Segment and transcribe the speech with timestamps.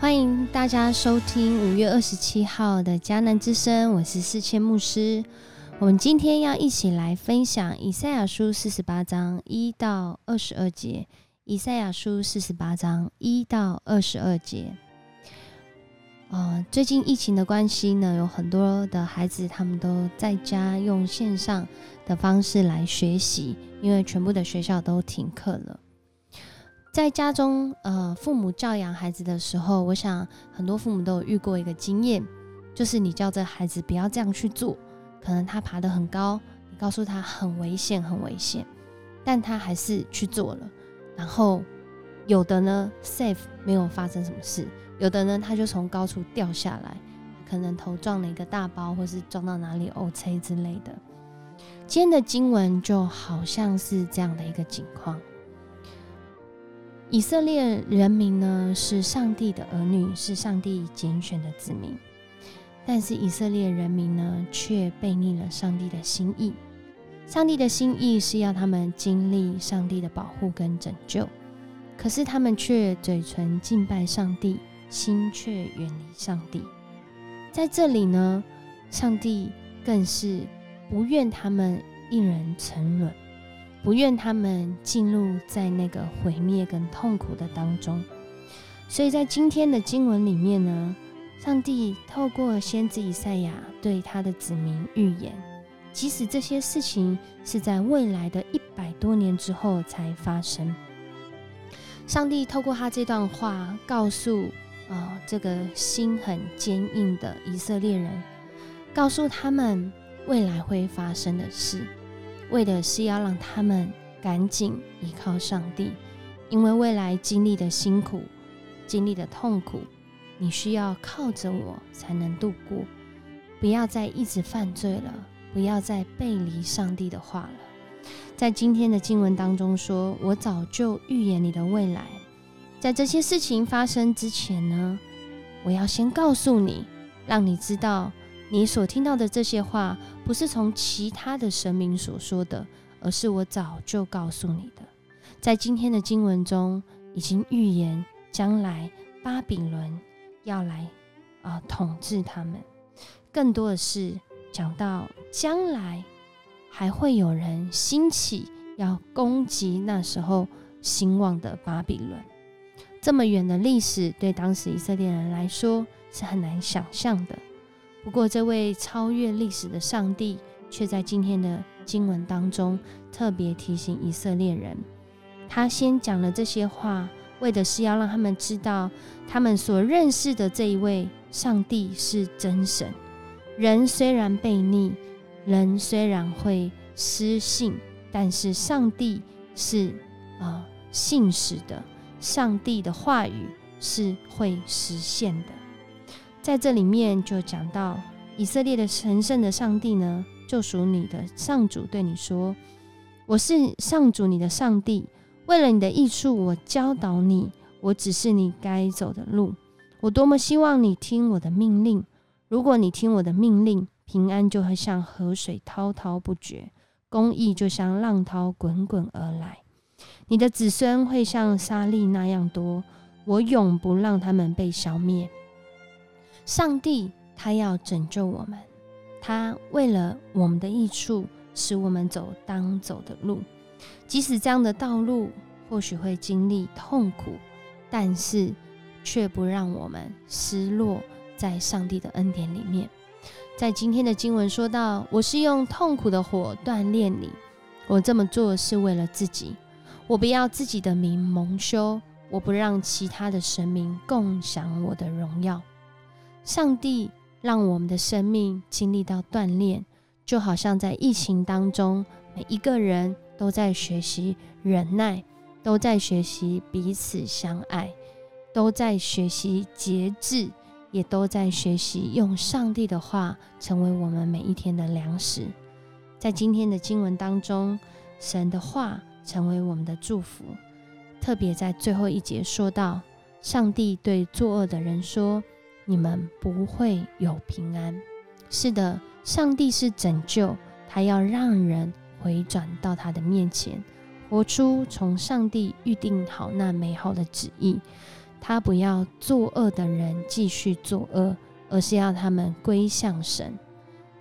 [0.00, 5.24] 欢迎大家收听五月二十七号的迦南之声，我是四千牧师。
[5.80, 11.08] 我们今天要一起来分享以赛亚书四十八章一到二十二节。
[11.42, 14.72] 以赛亚书四十八章一到二十二节。
[16.30, 21.66] 呃，最近疫情的关系呢，有很多的孩子他们都在家用线上
[22.06, 25.80] 的方式来学习，因为全部的学校都停课了。
[26.90, 32.26] 在家中，呃，父母教养孩子的时候，我想很多父母都有遇过一个经验，
[32.74, 34.76] 就是你叫这孩子不要这样去做，
[35.22, 38.66] 可能他爬得很高，你告诉他很危险，很危险，
[39.22, 40.68] 但他还是去做了。
[41.14, 41.62] 然后
[42.26, 44.66] 有的呢，safe 没有发生什么事。
[44.98, 46.96] 有的呢，他就从高处掉下来，
[47.48, 50.92] 可能头撞了一个大包，或是撞到哪里 O C 之类的。
[51.86, 55.20] 今天的经文就好像是这样的一个情况。
[57.10, 61.96] 以色列人民呢是上帝的儿女，是上帝拣选的子民，
[62.86, 66.52] 但是以色列人民呢却背逆了上帝的心意。
[67.26, 71.28] 上帝的心意是要他们经历上帝的保护跟拯救，
[71.96, 74.58] 可是他们却嘴唇敬拜上帝。
[74.90, 76.62] 心却远离上帝，
[77.52, 78.42] 在这里呢，
[78.90, 79.50] 上帝
[79.84, 80.40] 更是
[80.88, 81.78] 不愿他们
[82.10, 83.12] 一人沉沦，
[83.82, 88.02] 不愿他们进入在那个毁灭跟痛苦的当中。
[88.88, 90.96] 所以在今天的经文里面呢，
[91.38, 95.32] 上帝透过先知以赛亚对他的子民预言，
[95.92, 100.74] 即使这些事情是在未来的一百多年之后才发生，
[102.06, 104.46] 上帝透过他这段话告诉。
[104.90, 108.10] 啊，这个心很坚硬的以色列人，
[108.94, 109.92] 告诉他们
[110.26, 111.86] 未来会发生的事，
[112.50, 115.92] 为的是要让他们赶紧依靠上帝，
[116.48, 118.22] 因为未来经历的辛苦、
[118.86, 119.80] 经历的痛苦，
[120.38, 122.78] 你需要靠着我才能度过。
[123.60, 125.12] 不要再一直犯罪了，
[125.52, 127.50] 不要再背离上帝的话了。
[128.36, 132.06] 在今天的经文当中说：“我早就预言你的未来。”
[132.78, 134.98] 在这些事情发生之前呢，
[135.64, 136.84] 我要先告诉你，
[137.26, 138.12] 让你知道，
[138.50, 142.66] 你所听到的这些话不是从其他的神明所说的，
[143.00, 144.82] 而是我早就告诉你的。
[145.40, 146.82] 在今天的经文中，
[147.14, 148.90] 已经预言将来
[149.22, 150.00] 巴比伦
[150.44, 150.88] 要来
[151.42, 152.54] 啊统治他们，
[153.30, 154.18] 更多的是
[154.50, 156.02] 讲到将来
[156.70, 160.48] 还会有人兴起要攻击那时候
[160.80, 162.18] 兴旺的巴比伦。
[163.00, 167.38] 这么远的历史，对当时以色列人来说是很难想象的。
[168.08, 170.38] 不过，这位超越历史的上帝，
[170.70, 172.78] 却在今天的经文当中
[173.12, 174.74] 特别提醒以色列人。
[175.46, 177.06] 他先讲了这些话，
[177.40, 178.90] 为的是要让他们知道，
[179.28, 182.90] 他们所认识的这一位上帝是真神。
[183.58, 184.94] 人虽然悖逆，
[185.44, 187.76] 人虽然会失信，
[188.10, 189.20] 但是上帝
[189.54, 189.92] 是
[190.40, 191.84] 啊信实的。
[192.20, 193.48] 上帝的话语
[193.80, 195.52] 是会实现的，
[196.40, 198.00] 在这里面就讲到
[198.36, 202.56] 以色列的神圣的上帝呢，救赎你的上主对你说
[203.26, 205.04] ：“我是上主你的上帝，
[205.46, 207.50] 为了你的益处，我教导你，
[207.80, 209.54] 我指示你该走的路。
[210.00, 212.04] 我多么希望你听我的命令！
[212.48, 216.70] 如果你听我的命令，平安就会像河水滔滔不绝，
[217.10, 219.58] 公义就像浪涛滚滚而来。”
[220.28, 222.84] 你的子孙会像沙粒那样多，
[223.24, 225.28] 我永不让他们被消灭。
[226.48, 228.58] 上帝他要拯救我们，
[229.20, 233.42] 他为了我们的益处，使我们走当走的路，
[234.06, 235.28] 即使这样的道路
[235.68, 237.34] 或许会经历痛苦，
[237.90, 238.50] 但是
[239.04, 241.02] 却不让我们失落
[241.36, 242.88] 在上帝的恩典里面。
[243.58, 247.28] 在今天的经文说到：“我是用痛苦的火锻炼你，
[247.86, 249.54] 我这么做是为了自己。”
[250.08, 255.60] 我不要自己的名蒙羞，我不让其他的神明共享我的荣耀。
[256.48, 257.10] 上帝
[257.42, 259.84] 让我们的生命经历到锻炼，
[260.24, 265.22] 就好像在疫情当中，每一个人都在学习忍耐，
[265.62, 267.92] 都在学习彼此相爱，
[268.54, 270.48] 都在学习节制，
[270.90, 275.46] 也都在学习用上帝的话成为我们每一天的粮食。
[276.18, 277.78] 在今天的经文当中，
[278.18, 278.98] 神的话。
[279.26, 280.42] 成为我们的祝福，
[281.20, 282.98] 特别在最后一节说到，
[283.42, 285.44] 上帝对作恶的人说
[285.88, 287.98] ：“你们不会有平安。”
[288.50, 290.54] 是的，上帝是拯救，
[290.88, 293.82] 他要让人回转到他的面前，
[294.28, 297.80] 活出从上帝预定好那美好的旨意。
[298.40, 301.36] 他不要作恶的人继续作恶，
[301.68, 303.58] 而是要他们归向神。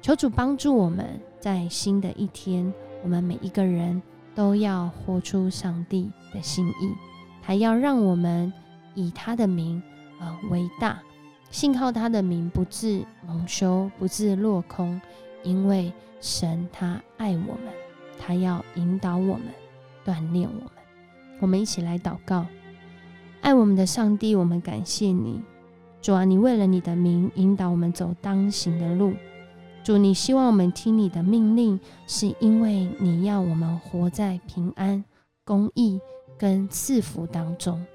[0.02, 2.74] 求主帮助我们在新的一天，
[3.04, 4.02] 我们每一个人
[4.34, 6.92] 都要活出上帝的心意，
[7.42, 8.52] 还要让我们
[8.96, 9.82] 以他的名
[10.20, 11.00] 呃为大，
[11.50, 15.00] 信靠他的名不致蒙羞，不致落空，
[15.44, 17.74] 因为神他爱我们，
[18.20, 19.46] 他要引导我们，
[20.06, 20.72] 锻炼我们。
[21.40, 22.46] 我们一起来祷告。
[23.42, 25.42] 爱我们的上帝，我们感谢你，
[26.02, 26.26] 主啊！
[26.26, 29.14] 你为了你的名引导我们走当行的路，
[29.84, 35.04] 主，你希望我们听你的命令，是因为你要我们活在平安、
[35.46, 36.00] 公义
[36.38, 37.86] 跟赐福当中。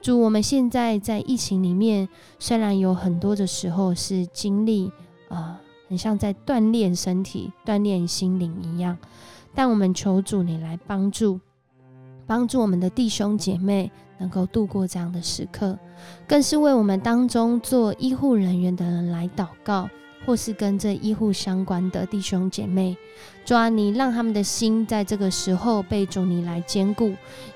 [0.00, 2.08] 主，我们现在在疫情里面，
[2.38, 4.90] 虽然有很多的时候是经历，
[5.28, 5.56] 呃，
[5.88, 8.98] 很像在锻炼身体、锻炼心灵一样，
[9.54, 11.40] 但我们求主你来帮助，
[12.26, 13.90] 帮助我们的弟兄姐妹。
[14.22, 15.76] 能够度过这样的时刻，
[16.28, 19.90] 更是为我们当中做医护人员的人来祷告，
[20.24, 22.96] 或是跟这医护相关的弟兄姐妹，
[23.44, 27.06] 主啊，你让他们的心在这个时候被主你来兼顾，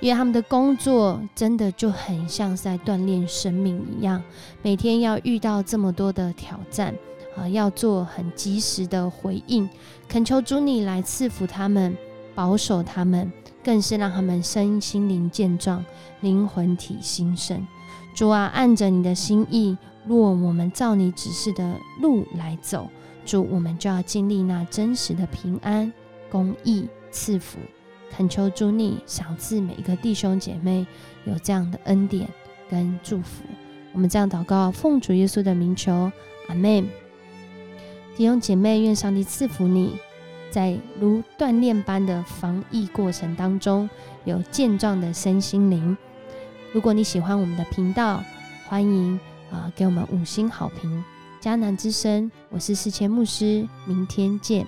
[0.01, 4.21] 因为他们的工作真的就很像在锻炼生命一样，
[4.61, 6.93] 每天要遇到这么多的挑战
[7.37, 9.71] 啊，要做很及时的回应，
[10.09, 11.97] 恳求主你来赐福他们，
[12.37, 13.33] 保守他们。
[13.65, 15.85] 更是让他们身心灵健壮，
[16.21, 17.67] 灵魂体兴盛。
[18.15, 22.88] 主啊，按着你的心意，若我们照你指示的路来走，
[23.25, 25.93] 主，我们就要经历那真实的平安、
[26.31, 27.59] 公义、赐福。
[28.17, 30.87] 恳求主你赏赐每一个弟兄姐妹
[31.25, 32.29] 有这样的恩典
[32.71, 33.43] 跟祝福。
[33.93, 36.12] 我们这样祷告，奉主耶稣的名求，
[36.47, 36.89] 阿门。
[38.17, 39.99] 弟兄姐妹，愿上帝赐福你。
[40.50, 43.88] 在如锻炼般的防疫过程当中，
[44.25, 45.96] 有健壮的身心灵。
[46.72, 48.22] 如果你喜欢我们的频道，
[48.66, 49.19] 欢迎
[49.50, 51.04] 啊给我们五星好评。
[51.40, 54.66] 迦南之声，我是四千牧师，明天见。